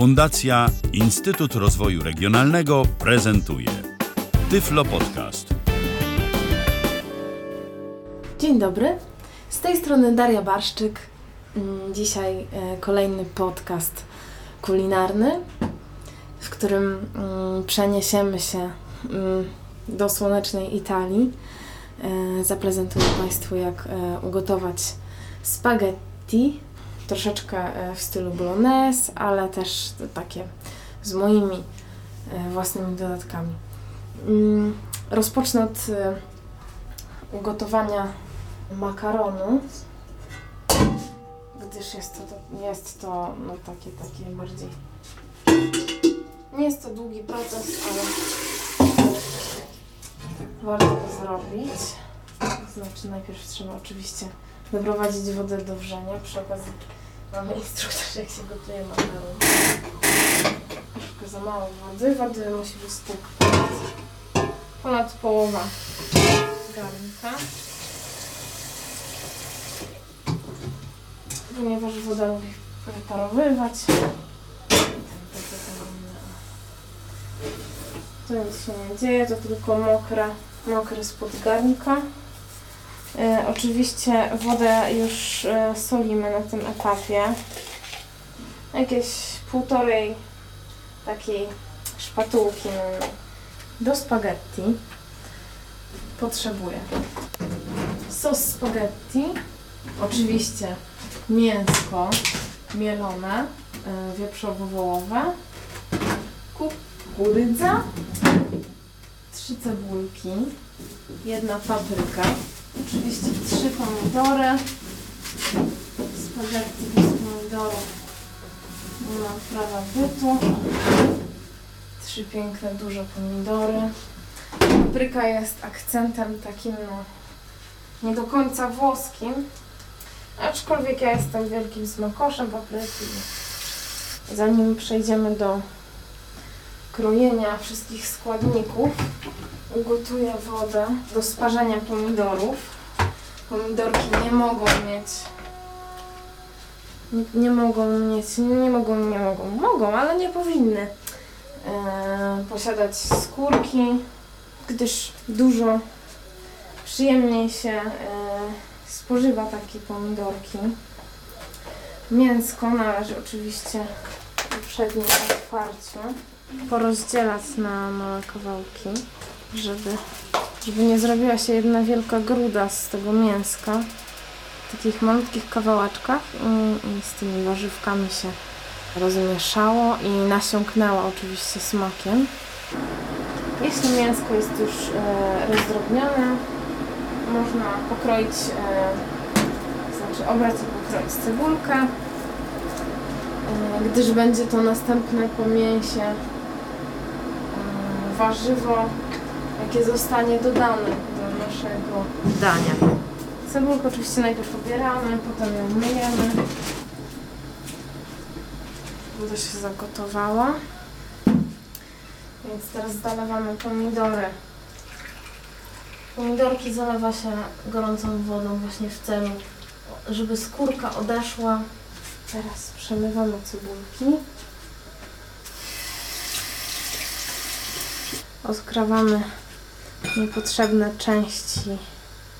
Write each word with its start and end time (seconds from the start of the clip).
Fundacja 0.00 0.66
Instytut 0.92 1.54
Rozwoju 1.54 2.02
Regionalnego 2.02 2.82
prezentuje 2.98 3.68
Tyflo 4.50 4.84
Podcast. 4.84 5.54
Dzień 8.38 8.58
dobry, 8.58 8.96
z 9.48 9.60
tej 9.60 9.76
strony 9.76 10.14
Daria 10.14 10.42
Barszczyk. 10.42 11.00
Mm, 11.56 11.94
Dzisiaj 11.94 12.46
e, 12.52 12.76
kolejny 12.76 13.24
podcast 13.24 14.04
kulinarny, 14.62 15.40
w 16.40 16.50
którym 16.50 17.06
mm, 17.14 17.64
przeniesiemy 17.64 18.38
się 18.38 18.58
mm, 18.58 19.44
do 19.88 20.08
słonecznej 20.08 20.76
Italii. 20.76 21.32
E, 22.40 22.44
Zaprezentuję 22.44 23.04
Państwu, 23.20 23.56
jak 23.56 23.86
e, 23.86 24.20
ugotować 24.26 24.94
spaghetti, 25.42 26.60
troszeczkę 27.10 27.58
e, 27.58 27.94
w 27.94 28.02
stylu 28.02 28.30
bolognese, 28.30 29.12
ale 29.14 29.48
też 29.48 29.92
takie 30.14 30.44
z 31.02 31.12
moimi 31.12 31.64
e, 32.32 32.50
własnymi 32.50 32.96
dodatkami. 32.96 33.54
Mm, 34.28 34.78
Rozpocznę 35.10 35.64
od 35.64 35.88
e, 35.88 36.16
ugotowania 37.32 38.06
makaronu, 38.76 39.60
gdyż 41.60 41.94
jest 41.94 42.14
to, 42.14 42.56
jest 42.66 43.00
to 43.00 43.34
no, 43.46 43.54
takie, 43.66 43.90
takie 43.90 44.30
bardziej. 44.30 44.68
Nie 46.58 46.64
jest 46.64 46.82
to 46.82 46.90
długi 46.90 47.20
proces, 47.20 47.82
ale 47.90 48.02
warto 50.62 50.86
to 50.86 51.22
zrobić. 51.22 51.80
Znaczy, 52.74 53.10
najpierw 53.10 53.46
trzeba 53.46 53.76
oczywiście 53.76 54.26
doprowadzić 54.72 55.34
wodę 55.34 55.58
do 55.58 55.76
wrzenia. 55.76 56.12
Przy 56.24 56.40
okazji 56.40 56.72
mamy 57.32 57.54
instruktor, 57.54 58.16
jak 58.16 58.30
się 58.30 58.42
gotuje 58.42 58.84
makaron. 58.84 59.38
Troszkę 60.92 61.28
za 61.28 61.40
mało 61.40 61.70
wody. 61.80 62.14
Wody 62.14 62.50
musi 62.50 62.74
być 62.74 63.18
ponad, 63.38 63.70
ponad 64.82 65.12
połowa 65.12 65.64
garnka. 66.76 67.38
ponieważ 71.56 71.98
woda 71.98 72.26
lubi 72.26 72.46
wyparowywać. 72.86 73.72
To 78.28 78.34
nic 78.34 78.66
się 78.66 78.72
nie 78.90 78.98
dzieje, 78.98 79.26
to 79.26 79.36
tylko 79.36 79.78
mokre, 79.78 80.26
mokry 80.66 81.04
spód 81.04 81.30
garnka. 81.44 81.96
E, 83.18 83.44
oczywiście 83.48 84.30
wodę 84.36 84.94
już 84.98 85.44
e, 85.44 85.74
solimy 85.76 86.30
na 86.30 86.40
tym 86.40 86.60
etapie. 86.60 87.22
Jakieś 88.74 89.06
półtorej 89.50 90.14
takiej 91.06 91.46
szpatułki 91.98 92.68
do 93.80 93.96
spaghetti 93.96 94.62
potrzebuję. 96.20 96.78
Sos 98.10 98.44
spaghetti, 98.44 99.24
oczywiście 100.02 100.76
mięsko 101.30 102.10
mielone, 102.74 103.44
y, 103.44 104.18
wieprzowo-wołowe, 104.18 105.32
kukurydza, 106.54 107.82
trzy 109.32 109.56
cebulki, 109.56 110.32
jedna 111.24 111.58
papryka, 111.58 112.22
oczywiście 112.74 113.26
trzy 113.46 113.70
pomidory, 113.70 114.58
spaghetti 116.26 116.84
bez 116.94 117.04
pomidorów, 117.04 117.86
nie 119.10 119.18
mam 119.18 119.40
prawa 119.50 119.82
bytu, 119.94 120.38
trzy 122.06 122.24
piękne, 122.24 122.74
duże 122.74 123.04
pomidory. 123.04 123.80
Papryka 124.58 125.28
jest 125.28 125.54
akcentem 125.62 126.40
takim, 126.40 126.72
no, 126.72 127.04
nie 128.08 128.14
do 128.14 128.24
końca 128.24 128.68
włoskim, 128.68 129.34
Aczkolwiek 130.42 131.00
ja 131.00 131.12
jestem 131.12 131.48
wielkim 131.48 131.86
smakoszem 131.86 132.50
papryki. 132.50 133.04
Zanim 134.34 134.76
przejdziemy 134.76 135.36
do 135.36 135.60
krojenia 136.92 137.58
wszystkich 137.58 138.08
składników, 138.08 138.90
ugotuję 139.74 140.34
wodę 140.46 140.86
do 141.14 141.22
sparzenia 141.22 141.76
pomidorów. 141.76 142.56
Pomidorki 143.50 144.08
nie 144.24 144.32
mogą 144.32 144.64
mieć 144.64 145.06
nie, 147.12 147.24
nie 147.34 147.50
mogą 147.50 147.98
mieć, 147.98 148.38
nie 148.38 148.70
mogą, 148.70 148.96
nie 148.96 149.18
mogą, 149.18 149.50
mogą, 149.50 149.92
ale 149.92 150.16
nie 150.16 150.28
powinny 150.28 150.86
e, 151.66 152.44
posiadać 152.50 152.96
skórki, 152.96 153.86
gdyż 154.68 155.12
dużo 155.28 155.78
przyjemniej 156.84 157.50
się 157.50 157.70
e, 157.70 157.90
spożywa 158.86 159.46
takie 159.46 159.78
pomidorki. 159.78 160.58
Mięsko 162.10 162.70
należy 162.70 163.14
oczywiście 163.18 163.86
uprzednio 164.58 165.02
otwarciu 165.02 165.98
porozdzielać 166.70 167.42
na 167.56 167.90
małe 167.90 168.20
kawałki, 168.22 169.02
żeby, 169.54 169.96
żeby 170.66 170.82
nie 170.82 170.98
zrobiła 170.98 171.38
się 171.38 171.52
jedna 171.52 171.82
wielka 171.82 172.20
gruda 172.20 172.68
z 172.68 172.88
tego 172.88 173.12
mięska 173.12 173.72
w 174.68 174.76
takich 174.76 175.02
malutkich 175.02 175.48
kawałeczkach 175.48 176.20
i, 176.42 176.88
i 176.88 177.02
z 177.02 177.12
tymi 177.20 177.44
warzywkami 177.44 178.08
się 178.08 178.28
rozmieszało 178.96 179.96
i 180.04 180.28
nasiąknęła 180.28 181.04
oczywiście 181.06 181.60
smakiem. 181.60 182.26
Jeśli 183.62 183.88
mięsko 183.88 184.34
jest 184.34 184.50
już 184.60 184.70
e, 184.70 185.46
rozdrobnione, 185.54 186.36
można 187.32 187.64
pokroić, 187.88 188.30
e, 188.30 188.92
znaczy 189.96 190.30
obrać 190.30 190.54
i 190.54 190.84
pokroić 190.84 191.12
cebulkę, 191.12 191.74
e, 191.74 191.86
gdyż 193.92 194.12
będzie 194.12 194.46
to 194.46 194.62
następne 194.62 195.28
po 195.28 195.46
mięsie 195.46 196.02
e, 196.02 196.14
warzywo, 198.18 198.84
jakie 199.66 199.84
zostanie 199.84 200.38
dodane 200.38 200.90
do 201.16 201.46
naszego 201.46 202.04
dania. 202.40 202.74
Cebulkę 203.52 203.88
oczywiście 203.88 204.20
najpierw 204.20 204.54
obieramy, 204.54 205.18
potem 205.18 205.54
ją 205.54 205.68
myjemy. 205.68 206.30
Woda 209.20 209.36
się 209.36 209.58
zagotowała. 209.58 210.52
Więc 212.44 212.64
teraz 212.72 212.92
zalewamy 212.92 213.54
pomidory 213.56 214.24
Pomidorki 216.16 216.72
zalewa 216.72 217.12
się 217.12 217.32
gorącą 217.66 218.22
wodą 218.22 218.58
właśnie 218.58 218.90
w 218.90 218.98
celu, 218.98 219.30
żeby 220.08 220.36
skórka 220.36 220.94
odeszła. 220.94 221.60
Teraz 222.32 222.70
przemywamy 222.76 223.32
cebulki. 223.44 224.24
Odkrawamy 228.44 229.22
niepotrzebne 230.16 230.90
części, 230.98 231.78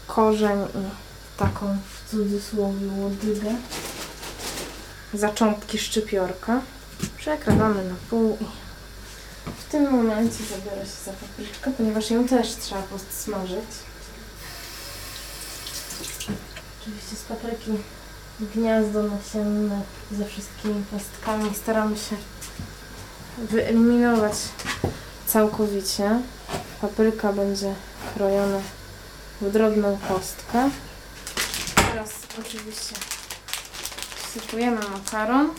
korzeń 0.06 0.58
i 0.62 0.90
taką 1.38 1.78
w 1.90 2.10
cudzysłowie 2.10 2.86
łodygę, 2.96 3.54
zaczątki 5.14 5.78
szczypiorka. 5.78 6.60
Przekrawamy 7.16 7.84
na 7.84 7.94
pół 8.10 8.38
i 8.40 8.44
w 9.60 9.64
tym 9.70 9.90
momencie 9.90 10.44
zabiorę 10.44 10.86
się 10.86 11.04
za 11.04 11.12
papryczkę, 11.12 11.72
ponieważ 11.76 12.10
ją 12.10 12.28
też 12.28 12.56
trzeba 12.56 12.82
posmażyć. 12.82 13.70
Oczywiście 16.80 17.16
z 17.16 17.22
papryki 17.22 17.70
gniazdo 18.40 19.02
nasienne 19.02 19.80
ze 20.12 20.24
wszystkimi 20.24 20.84
pestkami 20.90 21.54
staramy 21.54 21.96
się 21.96 22.16
wyeliminować 23.38 24.34
całkowicie. 25.26 26.20
Papryka 26.80 27.32
będzie 27.32 27.74
krojona 28.14 28.60
w 29.40 29.52
drobną 29.52 29.98
kostkę. 30.08 30.70
Teraz 31.76 32.10
oczywiście 32.40 32.94
sypujemy 34.34 34.80
makaron. 34.88 35.54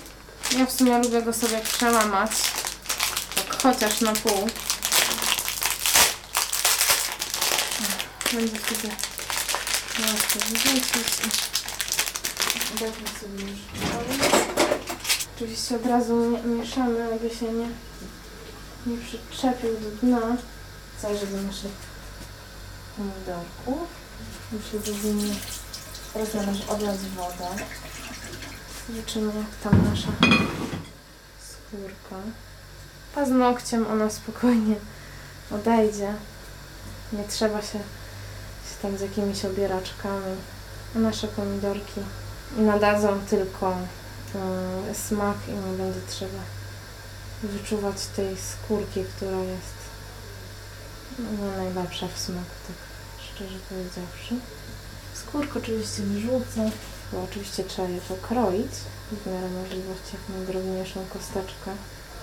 Ja 0.58 0.66
w 0.66 0.72
sumie 0.72 0.98
lubię 0.98 1.22
go 1.22 1.34
sobie 1.34 1.60
przełamać 1.60 2.32
chociaż 3.64 4.02
na 4.02 4.14
pół. 4.14 4.48
Będę 8.34 8.60
sobie 8.60 8.96
łatwo 10.00 10.40
wyrzucić 10.40 11.22
i 12.56 12.80
dajmy 12.80 12.96
sobie 13.20 13.52
już 13.52 13.60
Oczywiście 15.36 15.76
od 15.76 15.86
razu 15.86 16.40
mieszamy, 16.46 17.14
aby 17.14 17.30
się 17.36 17.46
nie, 17.46 17.68
nie 18.88 18.98
przyczepił 18.98 19.70
do 19.74 19.92
dna. 19.92 20.38
Zajrzę 21.02 21.28
do 21.28 21.42
naszych 21.42 21.72
pomidorków. 22.98 23.88
Już 24.54 24.72
się 24.72 24.80
teraz 26.14 26.34
należy 26.34 26.68
odlać 26.68 26.98
wodę. 27.00 27.64
Zobaczymy 28.90 29.34
jak 29.40 29.56
tam 29.64 29.86
nasza 29.90 30.08
skórka. 31.40 32.16
Paznokciem 33.16 33.88
ona 33.88 34.10
spokojnie 34.10 34.76
odejdzie. 35.52 36.14
Nie 37.14 37.24
trzeba 37.24 37.62
się, 37.62 37.80
się 38.70 38.76
tam 38.82 38.98
z 38.98 39.02
jakimiś 39.02 39.46
obieraczkami. 39.46 40.36
Nasze 40.96 41.28
pomidorki 41.28 42.02
nadadzą 42.58 43.20
tylko 43.30 43.72
e, 43.72 44.96
smak 44.96 45.38
i 45.48 45.52
nie 45.52 45.78
będzie 45.78 46.00
trzeba 46.10 46.40
wyczuwać 47.44 48.06
tej 48.16 48.38
skórki, 48.38 49.04
która 49.16 49.38
jest 49.38 49.81
nie 51.20 51.58
najlepsza 51.58 52.08
w 52.08 52.20
smaku, 52.20 52.56
tak 52.68 52.78
szczerze 53.20 53.58
powiedziawszy. 53.70 54.36
Skórkę 55.14 55.60
oczywiście 55.60 56.02
wyrzucę, 56.04 56.72
bo 57.12 57.24
oczywiście 57.24 57.64
trzeba 57.64 57.88
je 57.88 58.02
pokroić 58.02 58.72
w 59.12 59.28
miarę 59.28 59.50
możliwości 59.50 60.12
jak 60.14 60.38
najdrobniejszą 60.38 61.06
kosteczkę 61.14 61.72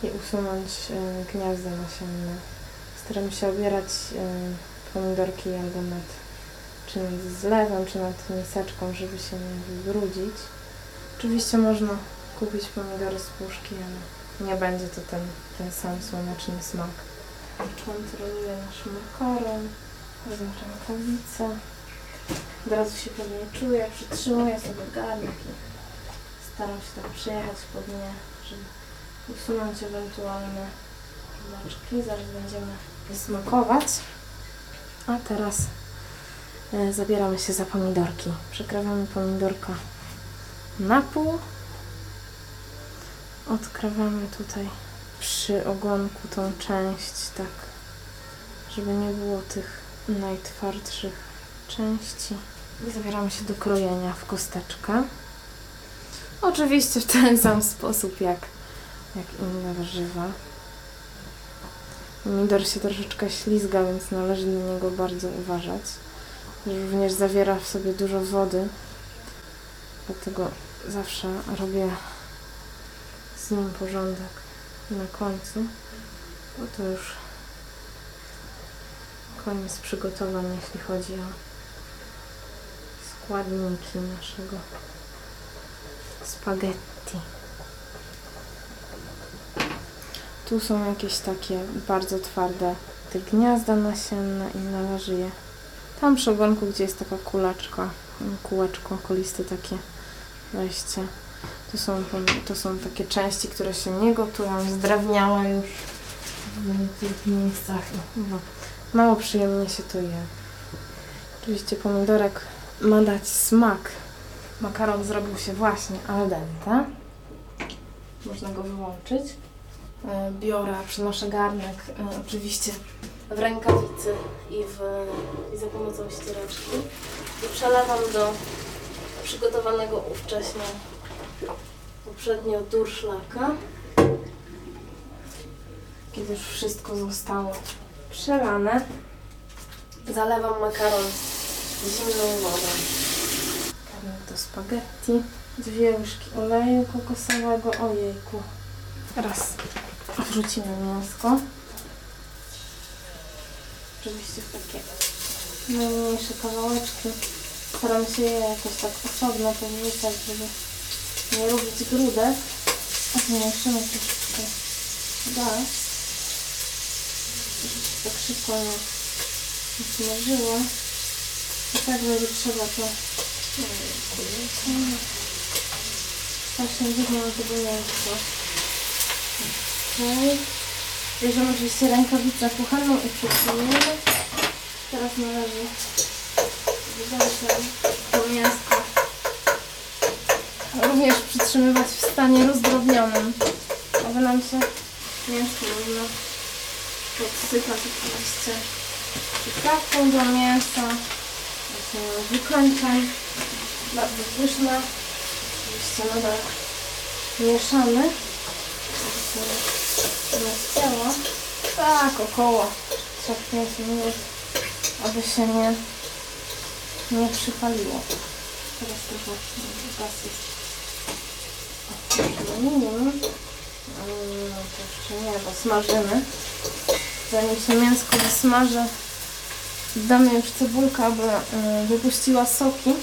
i 0.02 0.06
usunąć 0.19 0.70
e, 0.90 1.32
gniazda 1.32 1.70
nasienne. 1.70 2.35
Staram 3.05 3.31
się 3.31 3.49
obierać 3.49 3.85
e, 3.85 4.25
pomidorki 4.94 5.49
nad 5.91 6.08
czy 6.87 6.99
nad 6.99 7.41
zlewem, 7.41 7.87
czy 7.87 7.99
nad 7.99 8.31
miseczką, 8.31 8.93
żeby 8.94 9.19
się 9.19 9.37
nie 9.37 9.82
wybrudzić. 9.82 10.37
Oczywiście 11.19 11.58
można 11.58 11.96
kupić 12.38 12.64
pomidory 12.64 13.19
z 13.19 13.26
puszki, 13.26 13.75
ale 13.87 14.49
nie 14.49 14.56
będzie 14.56 14.88
to 14.88 15.00
ten, 15.11 15.20
ten 15.58 15.73
sam 15.73 16.02
słoneczny 16.11 16.62
smak. 16.62 16.91
Kontroluję 17.58 18.56
nasz 18.66 18.82
makaron, 18.87 19.69
wezmę 20.26 20.46
rękawice. 20.62 21.58
Od 22.66 22.72
razu 22.72 22.96
się 22.96 23.10
pewnie 23.10 23.60
czuję, 23.60 23.90
przytrzymuję 23.94 24.60
sobie 24.60 24.90
garnek 24.94 25.31
i 25.31 26.55
staram 26.55 26.76
się 26.76 27.02
tak 27.02 27.10
przyjechać 27.10 27.56
po 27.72 27.81
dnie, 27.81 28.10
żeby 28.49 28.62
usunąć 29.28 29.82
ewentualne 29.82 30.66
znaczki. 31.49 32.02
Zaraz 32.06 32.26
będziemy 32.43 32.72
smakować. 33.14 33.87
A 35.06 35.19
teraz 35.28 35.56
e, 36.72 36.93
zabieramy 36.93 37.38
się 37.38 37.52
za 37.52 37.64
pomidorki. 37.64 38.32
Przekrawamy 38.50 39.06
pomidorka 39.06 39.72
na 40.81 41.02
pół. 41.02 41.38
Odkrawamy 43.49 44.26
tutaj 44.38 44.69
przy 45.20 45.67
ogonku 45.67 46.29
tą 46.35 46.53
część, 46.59 47.31
tak, 47.37 47.47
żeby 48.76 48.93
nie 48.93 49.11
było 49.11 49.43
tych 49.43 49.81
najtwardszych 50.09 51.15
części. 51.69 52.35
I 52.88 52.91
zabieramy 52.91 53.31
się 53.31 53.44
do 53.44 53.55
krojenia 53.55 54.12
w 54.12 54.26
kosteczkę. 54.26 55.03
Oczywiście 56.43 57.00
w 57.00 57.06
ten 57.06 57.38
sam 57.43 57.62
sposób 57.62 58.20
jak, 58.20 58.38
jak 59.17 59.26
inne 59.41 59.75
warzywa. 59.75 60.26
Pomidor 62.25 62.69
się 62.69 62.81
troszeczkę 62.81 63.31
ślizga, 63.31 63.85
więc 63.85 64.11
należy 64.11 64.47
na 64.47 64.75
niego 64.75 64.91
bardzo 64.91 65.29
uważać. 65.29 65.82
Również 66.67 67.12
zawiera 67.12 67.59
w 67.59 67.69
sobie 67.69 67.93
dużo 67.93 68.20
wody, 68.20 68.69
dlatego 70.06 70.50
zawsze 70.88 71.29
robię 71.59 71.88
z 73.37 73.50
nim 73.50 73.70
porządek 73.79 74.47
na 74.90 75.06
końcu, 75.19 75.64
bo 76.58 76.64
to 76.76 76.82
już 76.82 77.12
koniec 79.44 79.79
przygotowań, 79.79 80.58
jeśli 80.62 80.81
chodzi 80.81 81.14
o 81.14 81.49
składniki 83.11 83.99
naszego 84.17 84.56
spaghetti. 86.25 87.20
Tu 90.49 90.61
są 90.61 90.91
jakieś 90.91 91.19
takie 91.19 91.61
bardzo 91.88 92.19
twarde 92.19 92.75
te 93.12 93.19
gniazda 93.19 93.76
nasienne 93.76 94.50
i 94.55 94.58
należy 94.58 95.14
je 95.14 95.31
tam 96.00 96.17
przy 96.17 96.31
ogonku, 96.31 96.67
gdzie 96.67 96.84
jest 96.84 96.99
taka 96.99 97.19
kulaczka, 97.19 97.91
kółeczko, 98.43 98.99
koliste 99.08 99.44
takie 99.44 99.79
wejście. 100.52 101.06
To 101.73 101.79
są, 101.79 102.05
to 102.47 102.55
są 102.55 102.79
takie 102.79 103.05
części, 103.05 103.49
które 103.49 103.75
się 103.75 103.91
nie 103.91 104.15
gotują, 104.15 104.70
zdrawniałe 104.70 105.50
już 105.50 105.67
w 106.56 107.00
tych 107.00 107.26
miejscach. 107.26 107.82
No, 108.17 108.38
mało 108.94 109.17
przyjemnie 109.17 109.69
się 109.69 109.82
to 109.82 109.99
je. 109.99 110.23
Oczywiście 111.43 111.76
pomidorek 111.76 112.41
ma 112.81 113.03
dać 113.03 113.29
smak. 113.29 113.91
Makaron 114.61 115.05
zrobił 115.05 115.38
się 115.38 115.53
właśnie 115.53 115.99
al 116.09 116.29
dente. 116.29 116.85
Można 118.26 118.49
go 118.49 118.62
wyłączyć. 118.62 119.23
E, 120.09 120.32
Biorę, 120.41 120.75
przynoszę 120.88 121.29
garnek, 121.29 121.76
e, 121.88 122.20
oczywiście 122.26 122.73
w 123.31 123.38
rękawicy 123.38 124.15
i, 124.50 124.65
w, 124.65 124.81
i 125.55 125.59
za 125.59 125.67
pomocą 125.67 126.11
ściereczki. 126.11 126.76
I 127.44 127.55
przelewam 127.55 127.99
do 128.12 128.32
przygotowanego 129.25 129.97
ówcześnie 130.12 130.62
poprzednio 132.05 132.61
durszlaka. 132.61 133.50
Kiedy 136.12 136.32
już 136.32 136.43
wszystko 136.43 136.96
zostało 136.96 137.52
przelane, 138.11 138.87
zalewam 140.14 140.61
makaron 140.61 141.05
zimną 141.85 142.40
wodą. 142.43 142.69
Garnek 143.93 144.31
do 144.31 144.37
spaghetti, 144.37 145.23
dwie 145.58 145.90
łyżki 145.90 146.31
oleju 146.38 146.85
kokosowego, 146.93 147.70
ojejku. 147.70 148.43
Teraz 149.14 149.55
wrzucimy 150.19 150.76
mięsko. 150.76 151.38
Oczywiście 154.00 154.43
w 154.43 154.52
takie 154.52 154.84
najmniejsze 155.69 156.34
kawałeczki. 156.43 157.08
Staram 157.79 158.06
się 158.06 158.23
je 158.23 158.41
jakoś 158.41 158.76
tak 158.82 158.93
osobno 159.05 159.52
powrzucać, 159.52 160.14
żeby 160.26 160.38
nie 160.41 160.68
robić 161.32 161.84
grudek. 161.90 162.36
A 163.16 163.19
zmniejszymy 163.19 163.80
troszeczkę 163.80 164.42
gaz. 165.26 165.69
Tak 168.04 168.12
szybko 168.26 168.52
nie, 168.52 168.64
nie 169.78 169.84
smażyło. 169.96 170.56
I 171.75 171.78
tak 171.78 172.00
będzie 172.00 172.26
trzeba 172.26 172.64
to 172.64 172.82
Ojejku, 174.19 174.96
Strasznie 176.52 176.94
dziwnie 176.94 177.19
mam 177.19 177.32
tego 177.32 177.54
mięsa. 177.54 178.14
Okej. 179.94 180.38
Bierzemy 181.22 181.50
oczywiście 181.55 181.88
rękawicę 181.88 182.50
kuchenną 182.50 182.96
i 182.96 183.08
przytrzymujemy. 183.08 183.96
Teraz 184.91 185.12
należy 185.19 185.64
wziąć 187.06 187.32
to 188.12 188.29
mięsko. 188.29 188.78
Również 190.82 191.15
przytrzymywać 191.15 191.87
w 191.87 192.13
stanie 192.13 192.47
rozdrobnionym, 192.47 193.32
aby 194.06 194.20
nam 194.20 194.43
się 194.43 194.61
mięsko 195.29 195.67
można 195.67 196.03
podsypać 197.19 197.79
oczywiście 197.79 198.53
przyprawką 199.41 200.11
do 200.11 200.25
mięsa, 200.25 200.82
wykończeń, 202.31 203.11
bardzo 203.93 204.23
pyszne. 204.39 204.81
Oczywiście 205.69 206.15
nadal 206.15 206.39
mieszamy. 207.41 208.11
Rozcięła. 210.32 211.15
Tak, 211.77 212.20
około 212.20 212.67
3-5 213.53 213.89
minut, 213.89 214.15
aby 215.05 215.23
się 215.23 215.47
nie, 215.47 215.75
nie 217.11 217.29
przypaliło. 217.29 218.01
Teraz 218.81 218.99
trochę 219.08 219.39
gaz 219.99 220.25
jest 220.25 220.57
No 222.62 222.70
to 224.77 224.82
jeszcze 224.82 225.24
nie, 225.24 225.38
bo 225.38 225.50
smażymy. 225.62 226.22
Zanim 227.32 227.56
się 227.67 227.74
mięsko 227.74 228.17
wysmaży, 228.17 228.84
damy 229.96 230.34
już 230.34 230.44
cebulkę, 230.58 231.05
aby 231.05 231.22
y, 231.22 231.86
wypuściła 231.88 232.46
soki. 232.46 232.94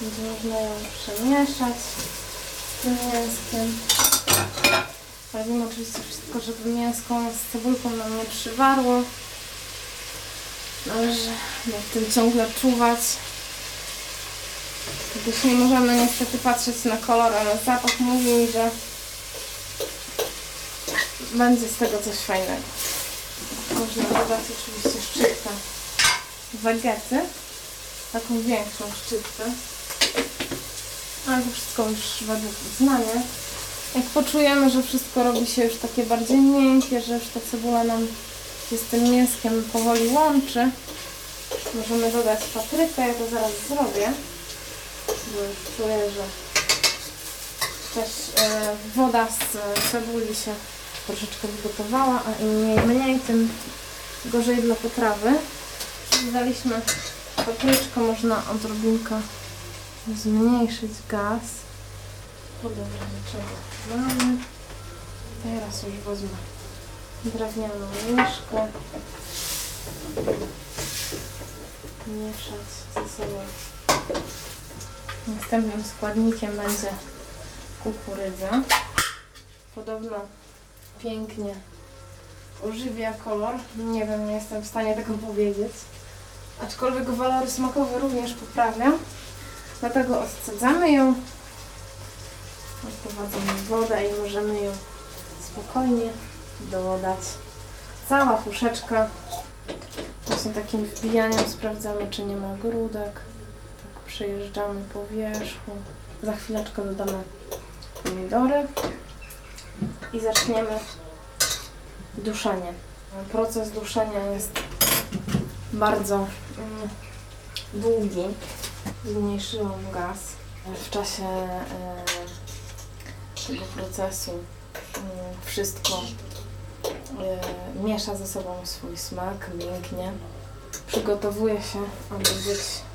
Będzie 0.00 0.22
można 0.22 0.60
ją 0.60 0.70
przemieszać 1.02 1.74
z 2.78 2.82
tym 2.82 2.92
mięskiem. 2.92 3.78
Sprawimy 5.28 5.66
oczywiście 5.66 5.98
wszystko, 6.08 6.40
żeby 6.40 6.70
mięsko 6.70 7.14
z 7.14 7.52
cebulką 7.52 7.90
nam 7.90 8.18
nie 8.18 8.24
przywarło. 8.24 9.02
Należy 10.86 11.30
nad 11.66 11.92
tym 11.92 12.12
ciągle 12.12 12.46
czuwać. 12.60 13.00
Gdyż 15.16 15.44
nie 15.44 15.54
możemy 15.54 15.96
niestety 15.96 16.38
patrzeć 16.38 16.84
na 16.84 16.96
kolor, 16.96 17.34
ale 17.34 17.58
zapach 17.66 18.00
mówi 18.00 18.30
mi, 18.30 18.52
że 18.52 18.70
będzie 21.32 21.68
z 21.68 21.76
tego 21.76 21.98
coś 21.98 22.16
fajnego. 22.16 22.62
Można 23.70 24.02
dodać 24.02 24.40
oczywiście 24.58 25.00
szczyptę 25.10 25.50
wegety, 26.54 27.20
taką 28.12 28.40
większą 28.40 28.84
szczyptę. 29.04 29.44
Ale 31.28 31.42
to 31.42 31.50
wszystko 31.52 31.88
już 31.88 32.26
według 32.26 32.54
uznania. 32.72 33.22
Jak 33.94 34.04
poczujemy, 34.04 34.70
że 34.70 34.82
wszystko 34.82 35.24
robi 35.24 35.46
się 35.46 35.64
już 35.64 35.76
takie 35.76 36.02
bardziej 36.02 36.36
miękkie, 36.36 37.00
że 37.00 37.14
już 37.14 37.24
ta 37.34 37.40
cebula 37.50 37.84
nam 37.84 38.06
się 38.70 38.78
z 38.78 38.82
tym 38.82 39.10
mięskiem 39.10 39.64
powoli 39.72 40.08
łączy, 40.08 40.70
możemy 41.74 42.12
dodać 42.12 42.40
paprykę. 42.54 43.08
Ja 43.08 43.14
to 43.14 43.30
zaraz 43.30 43.50
zrobię, 43.68 44.12
czuję, 45.76 46.10
że 46.10 46.24
też 47.94 48.10
e, 48.36 48.76
woda 48.96 49.26
z 49.26 49.56
e, 49.56 49.90
cebuli 49.92 50.34
się 50.34 50.54
troszeczkę 51.06 51.48
wygotowała, 51.48 52.22
a 52.26 52.42
im 52.42 52.86
mniej, 52.86 53.20
tym 53.20 53.48
gorzej 54.24 54.56
dla 54.62 54.74
potrawy. 54.74 55.32
Dodaliśmy 56.26 56.80
papryczkę, 57.36 58.00
można 58.00 58.42
odrobinkę 58.50 59.20
zmniejszyć 60.16 60.92
gaz. 61.08 61.42
Podobnie 62.62 62.98
czego 63.32 63.98
mamy. 63.98 64.36
Teraz 65.42 65.82
już 65.82 65.94
wezmę 66.04 66.38
drewnianą 67.24 67.86
łyżkę. 68.08 68.68
Mieszać 72.06 72.68
ze 72.94 73.16
sobą. 73.16 73.40
Następnym 75.26 75.84
składnikiem 75.84 76.56
będzie 76.56 76.88
kukurydza. 77.84 78.62
Podobno 79.74 80.16
pięknie 80.98 81.54
ożywia 82.64 83.12
kolor. 83.12 83.54
Nie 83.76 84.06
wiem, 84.06 84.26
nie 84.26 84.32
jestem 84.32 84.62
w 84.62 84.66
stanie 84.66 84.96
tego 84.96 85.14
powiedzieć. 85.14 85.72
Aczkolwiek 86.62 87.10
walory 87.10 87.50
smakowe 87.50 87.98
również 87.98 88.34
poprawia. 88.34 88.92
Dlatego 89.80 90.20
odcedzamy 90.20 90.92
ją. 90.92 91.14
Odprowadzamy 92.88 93.60
wodę 93.68 94.06
i 94.06 94.20
możemy 94.20 94.60
ją 94.60 94.72
spokojnie 95.52 96.10
dodać. 96.60 97.18
Cała 98.08 98.36
puszeczka. 98.36 99.08
Właśnie 100.26 100.52
takim 100.52 100.84
wbijaniem 100.84 101.48
sprawdzamy, 101.48 102.06
czy 102.10 102.24
nie 102.24 102.36
ma 102.36 102.56
grudek. 102.56 103.20
Przejeżdżamy 104.08 104.80
po 104.92 105.06
wierzchu. 105.06 105.70
Za 106.22 106.36
chwileczkę 106.36 106.84
dodamy 106.84 107.22
pomidory 108.04 108.66
i 110.12 110.20
zaczniemy 110.20 110.78
duszenie. 112.14 112.72
Proces 113.32 113.70
duszenia 113.70 114.26
jest 114.26 114.52
bardzo 115.72 116.14
mm, 116.14 116.88
długi. 117.74 118.24
Zmniejszyłam 119.04 119.90
gaz. 119.92 120.18
W 120.84 120.90
czasie 120.90 121.24
e, 121.24 121.58
tego 123.46 123.64
procesu 123.64 124.30
mm, 124.30 125.08
wszystko 125.44 126.02
e, 127.20 127.84
miesza 127.84 128.16
ze 128.16 128.26
sobą 128.26 128.54
swój 128.64 128.96
smak, 128.96 129.50
mięknie. 129.54 130.12
Przygotowuje 130.86 131.62
się, 131.62 131.78
aby 132.10 132.24
być 132.24 132.87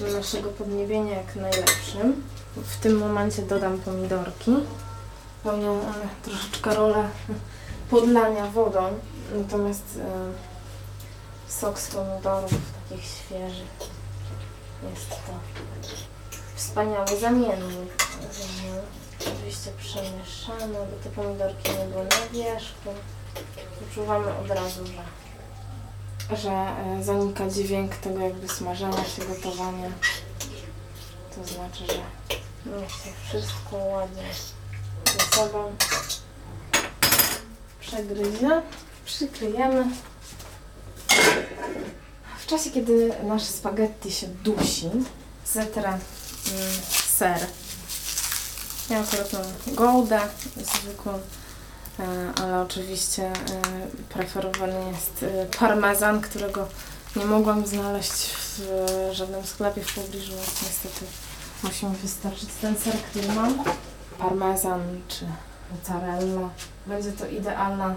do 0.00 0.12
naszego 0.12 0.50
podniebienia 0.50 1.16
jak 1.16 1.36
najlepszym. 1.36 2.22
W 2.56 2.76
tym 2.76 2.98
momencie 2.98 3.42
dodam 3.42 3.78
pomidorki. 3.78 4.56
Pełnią 5.44 5.70
one 5.72 6.08
troszeczkę 6.22 6.74
rolę 6.74 7.08
podlania 7.90 8.46
wodą, 8.46 8.80
natomiast 9.34 9.98
e, 10.00 11.52
sok 11.52 11.78
z 11.78 11.88
pomidorów 11.88 12.50
takich 12.90 13.04
świeżych 13.04 13.98
jest 14.90 15.10
to 15.10 15.32
wspaniały 16.54 17.16
zamiennik. 17.20 18.04
Oczywiście 19.20 19.70
przemieszamy, 19.78 20.74
by 20.74 21.04
te 21.04 21.10
pomidorki 21.10 21.70
nie 21.70 21.84
były 21.84 22.04
na 22.04 22.28
wierzchu. 22.32 22.90
Wyczuwamy 23.80 24.26
od 24.38 24.50
razu, 24.50 24.86
że, 24.86 25.02
że 26.36 26.50
e, 26.50 27.04
zanika 27.04 27.50
dźwięk 27.50 27.96
tego 27.96 28.20
jakby 28.20 28.48
smażenia 28.48 29.04
się, 29.04 29.24
gotowania. 29.28 29.90
To 31.34 31.44
znaczy, 31.44 31.84
że 32.66 32.88
się 32.88 33.10
wszystko 33.28 33.76
ładnie 33.76 34.22
ze 35.04 35.36
sobą 35.36 35.72
przegryzie. 37.80 38.62
Przykryjemy. 39.04 39.84
W 42.38 42.46
czasie, 42.46 42.70
kiedy 42.70 43.12
nasze 43.22 43.46
spaghetti 43.46 44.12
się 44.12 44.26
dusi, 44.26 44.90
zetrę 45.46 45.88
mm, 45.88 46.00
ser. 47.08 47.46
Ja 48.90 49.00
akurat 49.00 49.32
mam 49.32 49.74
gołdę 49.74 50.20
zwykłą, 50.56 51.18
ale 52.42 52.60
oczywiście 52.62 53.26
e, 53.26 53.32
preferowany 54.08 54.90
jest 54.92 55.22
e, 55.22 55.46
parmezan, 55.58 56.20
którego 56.20 56.68
nie 57.16 57.24
mogłam 57.24 57.66
znaleźć 57.66 58.30
w 58.30 58.60
e, 58.60 59.14
żadnym 59.14 59.46
sklepie 59.46 59.82
w 59.82 59.94
pobliżu, 59.94 60.32
więc 60.32 60.62
niestety 60.62 61.04
musi 61.62 61.86
mi 61.86 61.96
wystarczyć 61.96 62.48
ten 62.60 62.76
ser, 62.76 62.94
który 62.94 63.28
mam. 63.28 63.64
Parmezan 64.18 64.80
czy 65.08 65.26
mozzarella. 65.72 66.48
Będzie 66.86 67.12
to 67.12 67.26
idealna 67.26 67.94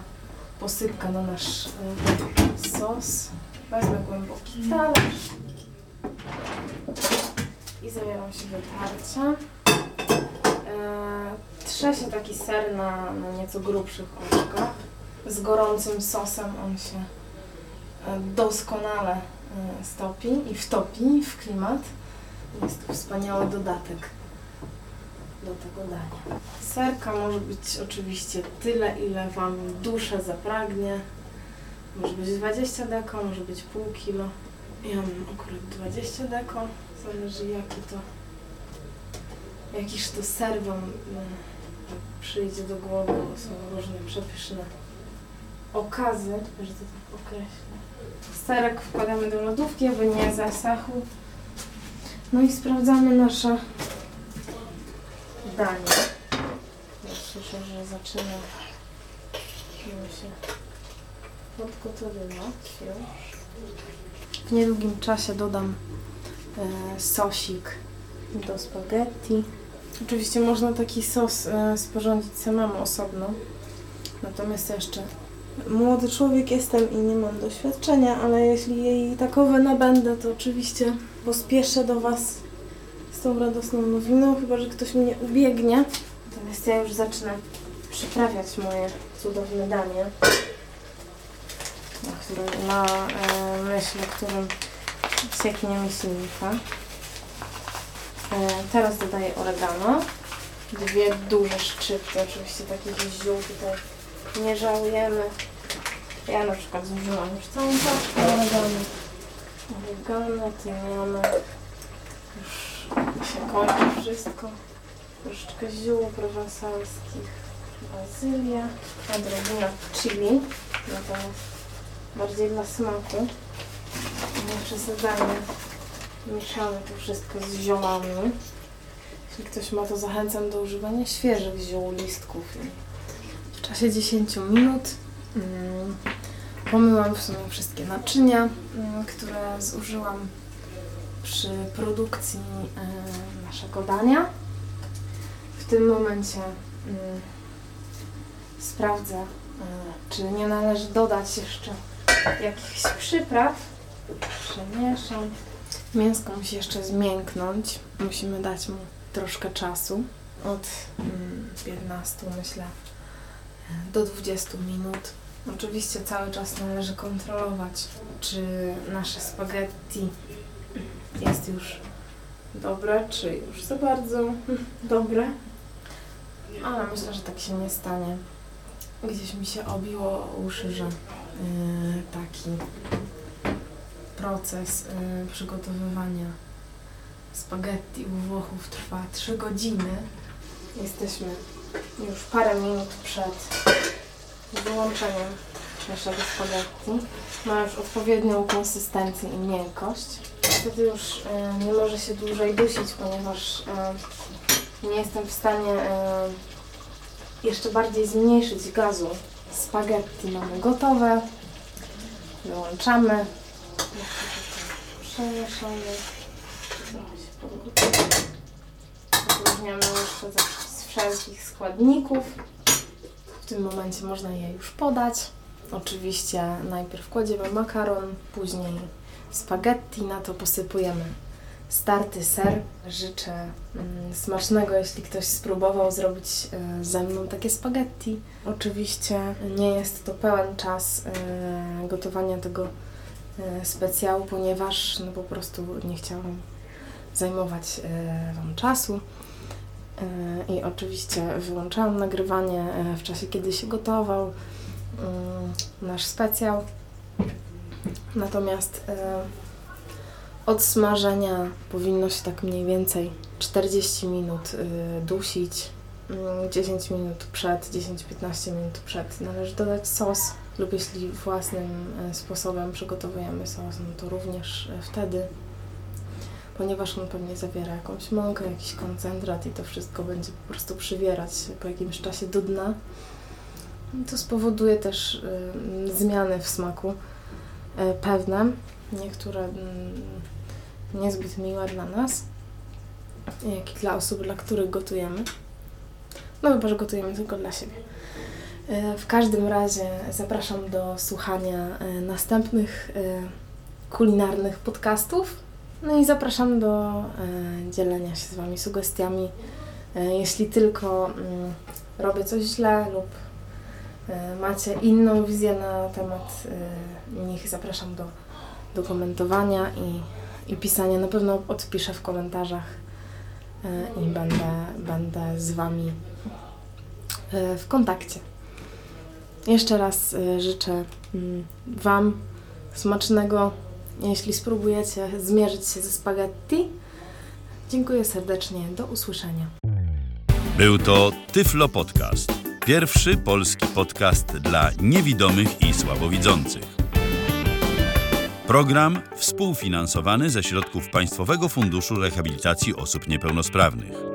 posypka 0.60 1.10
na 1.10 1.22
nasz 1.22 1.67
e, 1.67 2.70
sos. 2.79 3.29
Wezmę 3.70 3.98
głęboki 4.08 4.70
talerz 4.70 5.29
i 7.84 7.89
zabieram 7.89 8.34
się 8.34 8.46
do 8.46 8.58
tarcia. 8.58 9.36
E, 11.71 11.73
trze 11.73 11.95
się 11.95 12.11
taki 12.11 12.35
ser 12.35 12.75
na, 12.75 13.13
na 13.13 13.31
nieco 13.31 13.59
grubszych 13.59 14.05
oczkach. 14.19 14.73
Z 15.27 15.41
gorącym 15.41 16.01
sosem 16.01 16.45
on 16.65 16.77
się 16.77 17.03
e, 18.07 18.19
doskonale 18.19 19.11
e, 19.11 19.85
stopi 19.85 20.51
i 20.51 20.55
wtopi 20.55 21.23
w 21.23 21.37
klimat. 21.37 21.81
Jest 22.63 22.87
to 22.87 22.93
wspaniały 22.93 23.45
dodatek 23.45 24.09
do 25.43 25.51
tego 25.55 25.87
dania. 25.89 26.39
Serka 26.61 27.13
może 27.13 27.39
być 27.39 27.79
oczywiście 27.83 28.41
tyle, 28.63 28.99
ile 28.99 29.29
Wam 29.29 29.57
dusza 29.81 30.21
zapragnie. 30.21 30.99
Może 31.95 32.13
być 32.13 32.37
20 32.37 32.85
deko, 32.85 33.23
może 33.23 33.41
być 33.41 33.61
pół 33.61 33.85
kilo. 33.93 34.25
Ja 34.83 34.95
mam 34.95 35.25
akurat 35.33 35.59
20 35.69 36.23
deko, 36.23 36.61
zależy 37.05 37.47
jaki 37.47 37.81
to, 37.89 37.95
jakiż 39.79 40.09
to 40.09 40.23
ser 40.23 40.63
Wam 40.63 40.81
tak 40.81 41.60
przyjdzie 42.21 42.63
do 42.63 42.75
głowy, 42.75 43.13
bo 43.13 43.38
są 43.38 43.75
różne 43.75 43.95
przepyszne 44.07 44.65
okazy, 45.73 46.31
że 46.61 46.73
to 46.73 46.79
tak 46.79 47.21
określę. 47.21 47.45
Serek 48.47 48.81
wkładamy 48.81 49.29
do 49.31 49.41
lodówki, 49.41 49.88
aby 49.88 50.07
nie 50.07 50.33
zasachł. 50.33 50.91
No 52.33 52.41
i 52.41 52.51
sprawdzamy 52.51 53.15
nasze 53.15 53.57
danie. 55.57 55.85
Ja 57.03 57.15
słyszę, 57.15 57.57
że 57.65 57.85
zaczyna 57.85 58.31
się 60.09 60.27
podgotowywać 61.57 62.55
już. 62.81 63.41
W 64.45 64.51
niedługim 64.51 65.00
czasie 65.00 65.35
dodam 65.35 65.73
e, 66.57 67.00
sosik 67.00 67.71
do 68.47 68.57
spaghetti. 68.57 69.43
Oczywiście 70.05 70.39
można 70.39 70.74
taki 70.74 71.03
sos 71.03 71.48
e, 71.48 71.77
sporządzić 71.77 72.38
samemu 72.38 72.81
osobno. 72.81 73.25
Natomiast 74.24 74.69
jeszcze 74.69 75.01
młody 75.69 76.10
człowiek 76.10 76.51
jestem 76.51 76.91
i 76.91 76.95
nie 76.95 77.15
mam 77.15 77.39
doświadczenia, 77.39 78.21
ale 78.21 78.45
jeśli 78.45 78.83
jej 78.83 79.17
takowe 79.17 79.60
nabędę, 79.60 80.17
to 80.17 80.31
oczywiście 80.31 80.93
pospieszę 81.25 81.83
do 81.83 82.00
Was 82.00 82.33
z 83.12 83.21
tą 83.21 83.39
radosną 83.39 83.81
nowiną, 83.81 84.36
chyba 84.36 84.57
że 84.57 84.69
ktoś 84.69 84.93
mnie 84.93 85.15
ubiegnie. 85.21 85.86
Natomiast 86.31 86.67
ja 86.67 86.81
już 86.81 86.93
zacznę 86.93 87.33
przyprawiać 87.91 88.57
moje 88.57 88.88
cudowne 89.24 89.67
danie, 89.67 90.05
na, 92.67 92.67
na 92.67 93.07
e, 93.07 93.63
myśl, 93.63 93.98
którym 94.15 94.48
cieknie 95.43 95.69
mi 95.69 95.89
ślinka. 95.89 96.60
E, 98.31 98.47
teraz 98.71 98.97
dodaję 98.97 99.35
oregano. 99.35 100.01
Dwie 100.73 101.15
duże 101.15 101.59
szczypty, 101.59 102.21
oczywiście 102.21 102.63
takich 102.63 103.11
ziół 103.23 103.35
tutaj 103.35 103.77
nie 104.45 104.57
żałujemy. 104.57 105.23
Ja 106.27 106.45
na 106.45 106.53
przykład 106.53 106.88
zużyłam 106.88 107.29
już 107.35 107.45
całą 107.47 107.67
paczkę 107.71 108.33
oregano. 108.33 108.79
Oregano, 109.83 110.51
tymianek. 110.63 111.41
Już 113.19 113.27
się 113.27 113.39
kończy 113.53 114.01
wszystko. 114.01 114.50
Troszeczkę 115.23 115.71
ziół 115.71 116.11
prowansalskich, 116.15 117.27
bazylia, 117.93 118.67
odrobina 119.09 119.67
chili, 119.93 120.41
natomiast 120.88 121.51
bardziej 122.15 122.50
dla 122.50 122.65
smaku. 122.65 123.27
Nie 124.47 124.65
przesadzamy. 124.65 125.35
Mieszamy 126.27 126.77
to 126.87 127.01
wszystko 127.01 127.39
z 127.39 127.59
ziołami. 127.59 128.07
Jeśli 129.29 129.43
ktoś 129.45 129.71
ma, 129.71 129.85
to 129.85 129.97
zachęcam 129.97 130.49
do 130.49 130.61
używania 130.61 131.05
świeżych 131.05 131.59
ziół, 131.59 131.91
listków. 131.91 132.43
W 133.53 133.61
czasie 133.61 133.91
10 133.91 134.35
minut 134.49 134.89
mm, 135.35 135.97
pomyłam 136.71 137.15
w 137.15 137.21
sumie 137.21 137.37
wszystkie 137.49 137.85
naczynia, 137.85 138.49
mm, 138.75 139.05
które 139.05 139.61
zużyłam 139.61 140.27
przy 141.23 141.49
produkcji 141.75 142.39
e, 142.77 143.45
naszego 143.45 143.81
dania. 143.81 144.29
W 145.57 145.65
tym 145.65 145.87
momencie 145.87 146.39
mm, 146.87 147.21
sprawdzę, 148.59 149.15
e, 149.15 149.25
czy 150.09 150.23
nie 150.23 150.47
należy 150.47 150.87
dodać 150.87 151.37
jeszcze 151.37 151.71
jakichś 152.41 152.83
przypraw. 152.99 153.55
Przemieszam. 154.19 155.29
Mięsko 155.95 156.33
musi 156.38 156.55
jeszcze 156.55 156.83
zmięknąć. 156.83 157.79
Musimy 158.00 158.41
dać 158.41 158.67
mu 158.67 158.77
troszkę 159.13 159.50
czasu. 159.50 160.03
Od 160.45 160.67
mm, 161.00 161.50
15 161.65 162.17
myślę 162.38 162.63
e, 162.63 163.91
do 163.93 164.05
20 164.05 164.57
minut. 164.67 165.10
Oczywiście 165.55 166.01
cały 166.01 166.31
czas 166.31 166.60
należy 166.60 166.95
kontrolować, 166.95 167.88
czy 168.21 168.45
nasze 168.93 169.19
spaghetti 169.19 170.10
jest 171.21 171.48
już 171.48 171.79
dobre, 172.55 173.07
czy 173.10 173.36
już 173.48 173.63
za 173.63 173.75
bardzo 173.75 174.19
dobre. 174.83 175.27
Ale 176.65 176.88
myślę, 176.88 177.13
że 177.13 177.21
tak 177.21 177.39
się 177.39 177.53
nie 177.53 177.69
stanie. 177.69 178.17
Gdzieś 179.03 179.33
mi 179.33 179.45
się 179.45 179.65
obiło 179.65 180.36
uszy, 180.45 180.71
że 180.71 180.83
yy, 180.83 182.03
taki 182.12 182.50
proces 184.21 184.85
yy, 184.85 185.31
przygotowywania 185.31 186.25
spaghetti 187.33 188.05
u 188.05 188.27
Włochów 188.27 188.67
trwa 188.69 189.03
3 189.11 189.37
godziny. 189.37 189.97
Jesteśmy 190.81 191.27
już 191.99 192.19
parę 192.31 192.55
minut 192.55 192.87
przed 193.03 193.33
wyłączeniem 194.63 195.27
naszego 195.89 196.17
spaghetti. 196.35 197.07
Ma 197.45 197.61
już 197.61 197.75
odpowiednią 197.75 198.43
konsystencję 198.43 199.29
i 199.29 199.37
miękkość. 199.37 200.07
Wtedy 200.41 200.81
już 200.81 201.01
e, 201.25 201.53
nie 201.65 201.73
może 201.73 201.99
się 201.99 202.13
dłużej 202.13 202.55
dusić, 202.55 202.93
ponieważ 202.99 203.63
e, 203.67 203.93
nie 204.87 204.95
jestem 204.95 205.25
w 205.25 205.31
stanie 205.31 205.73
jeszcze 207.43 207.69
bardziej 207.69 208.07
zmniejszyć 208.07 208.71
gazu. 208.71 209.09
Spaghetti 209.51 210.31
mamy 210.31 210.59
gotowe. 210.59 211.21
Wyłączamy. 212.45 213.25
Przemieszamy. 215.01 215.75
Jeszcze 219.65 220.31
ze- 220.31 220.77
z 220.77 220.83
wszelkich 220.88 221.43
składników. 221.43 222.23
W 223.41 223.45
tym 223.45 223.61
momencie 223.63 224.05
można 224.05 224.29
je 224.31 224.51
już 224.53 224.71
podać. 224.71 225.31
Oczywiście 225.71 226.55
najpierw 226.69 227.09
kładziemy 227.09 227.50
makaron, 227.51 228.03
później 228.35 228.73
spaghetti, 229.31 230.01
na 230.01 230.21
to 230.21 230.33
posypujemy 230.33 231.05
starty 231.69 232.25
ser. 232.25 232.61
Życzę 232.88 233.50
mm, 233.75 234.15
smacznego, 234.15 234.73
jeśli 234.75 235.03
ktoś 235.03 235.25
spróbował 235.25 235.91
zrobić 235.91 236.27
e, 236.53 236.83
ze 236.85 237.03
mną 237.03 237.27
takie 237.27 237.50
spaghetti. 237.50 238.19
Oczywiście 238.45 239.19
nie 239.57 239.67
jest 239.69 240.05
to 240.05 240.13
pełen 240.13 240.55
czas 240.55 241.01
e, 241.05 241.88
gotowania 241.88 242.38
tego 242.38 242.67
e, 243.41 243.65
specjału, 243.65 244.25
ponieważ 244.25 245.00
no 245.00 245.12
po 245.12 245.24
prostu 245.24 245.65
nie 245.83 245.95
chciałam 245.95 246.38
zajmować 247.15 247.81
e, 247.83 248.33
Wam 248.36 248.55
czasu. 248.55 249.00
E, 250.50 250.53
I 250.53 250.63
oczywiście 250.63 251.39
wyłączałam 251.39 251.98
nagrywanie 251.98 252.65
w 252.98 253.03
czasie, 253.03 253.27
kiedy 253.27 253.53
się 253.53 253.67
gotował 253.67 254.31
mm, 255.00 255.53
nasz 255.81 256.05
specjał. 256.05 256.63
Natomiast 258.15 258.85
od 260.46 260.63
smażenia 260.63 261.50
powinno 261.72 262.09
się 262.09 262.24
tak 262.24 262.44
mniej 262.44 262.65
więcej 262.65 263.11
40 263.39 264.07
minut 264.07 264.51
dusić. 265.05 265.70
Mm, 266.09 266.51
10 266.51 266.89
minut 266.89 267.24
przed, 267.31 267.70
10-15 267.72 268.51
minut 268.51 268.79
przed 268.85 269.22
należy 269.22 269.55
dodać 269.55 269.87
sos 269.87 270.20
lub 270.61 270.74
jeśli 270.74 271.09
własnym 271.09 271.69
e, 272.09 272.13
sposobem 272.13 272.71
przygotowujemy 272.71 273.47
sos, 273.47 273.75
no 273.79 273.95
to 273.97 274.09
również 274.09 274.69
e, 274.69 274.81
wtedy 274.81 275.24
ponieważ 276.57 276.97
on 276.97 277.07
pewnie 277.07 277.37
zawiera 277.37 277.75
jakąś 277.75 278.11
mąkę, 278.11 278.51
jakiś 278.51 278.74
koncentrat 278.74 279.45
i 279.45 279.50
to 279.50 279.63
wszystko 279.63 280.03
będzie 280.03 280.31
po 280.31 280.53
prostu 280.53 280.75
przywierać 280.75 281.31
po 281.59 281.67
jakimś 281.67 282.01
czasie 282.01 282.27
do 282.27 282.41
dna. 282.41 282.74
To 284.09 284.17
spowoduje 284.17 284.77
też 284.77 285.21
zmiany 285.93 286.39
w 286.39 286.47
smaku 286.47 286.89
y, 286.91 286.95
pewne, 288.01 288.45
niektóre 288.93 289.39
mm, 289.39 290.01
niezbyt 290.93 291.37
miłe 291.37 291.67
dla 291.67 291.85
nas, 291.85 292.24
jak 293.55 293.75
i 293.75 293.79
dla 293.79 293.95
osób, 293.95 294.24
dla 294.24 294.35
których 294.35 294.69
gotujemy. 294.69 295.24
No 296.43 296.53
chyba, 296.53 296.67
że 296.67 296.75
gotujemy 296.75 297.15
tylko 297.15 297.37
dla 297.37 297.51
siebie. 297.51 297.75
Y, 298.69 298.97
W 298.97 299.07
każdym 299.07 299.47
razie 299.47 299.89
zapraszam 300.11 300.69
do 300.69 300.95
słuchania 300.97 301.67
y, 301.81 302.01
następnych 302.01 302.91
y, 302.95 303.21
kulinarnych 303.89 304.59
podcastów. 304.59 305.35
No 305.83 305.97
i 305.97 306.05
zapraszam 306.05 306.59
do 306.59 306.89
e, 306.89 307.71
dzielenia 307.71 308.15
się 308.15 308.27
z 308.27 308.33
Wami 308.33 308.57
sugestiami. 308.57 309.29
E, 309.95 310.03
jeśli 310.05 310.45
tylko 310.45 311.05
mm, 311.05 311.53
robię 312.00 312.24
coś 312.24 312.43
źle 312.43 312.85
lub 312.93 313.05
e, 314.09 314.35
macie 314.35 314.74
inną 314.74 315.24
wizję 315.24 315.53
na 315.53 315.89
temat 315.89 316.43
e, 317.15 317.25
nich, 317.25 317.47
zapraszam 317.47 317.95
do, 317.95 318.05
do 318.75 318.83
komentowania 318.83 319.69
i, 319.69 320.01
i 320.53 320.57
pisania. 320.57 321.00
Na 321.00 321.07
pewno 321.07 321.41
odpiszę 321.47 321.93
w 321.93 322.01
komentarzach 322.01 322.65
e, 323.65 324.01
i 324.01 324.05
będę, 324.05 324.65
będę 324.77 325.39
z 325.39 325.51
Wami 325.51 325.91
e, 327.33 327.57
w 327.57 327.67
kontakcie. 327.67 328.19
Jeszcze 329.47 329.77
raz 329.77 330.13
e, 330.13 330.41
życzę 330.41 330.83
mm, 331.13 331.45
Wam 331.67 332.13
smacznego 332.73 333.51
jeśli 334.03 334.33
spróbujecie 334.33 335.09
zmierzyć 335.19 335.67
się 335.67 335.81
ze 335.81 335.91
spaghetti. 335.91 336.67
Dziękuję 337.69 338.05
serdecznie. 338.05 338.59
Do 338.77 338.85
usłyszenia. 338.85 339.45
Był 340.57 340.77
to 340.77 341.11
Tyflo 341.31 341.69
Podcast. 341.69 342.31
Pierwszy 342.65 343.17
polski 343.17 343.67
podcast 343.67 344.37
dla 344.37 344.71
niewidomych 344.81 345.61
i 345.61 345.73
słabowidzących. 345.73 346.63
Program 348.47 349.01
współfinansowany 349.15 350.29
ze 350.29 350.43
środków 350.43 350.89
Państwowego 350.89 351.49
Funduszu 351.49 351.95
Rehabilitacji 351.95 352.75
Osób 352.75 353.07
Niepełnosprawnych. 353.07 354.10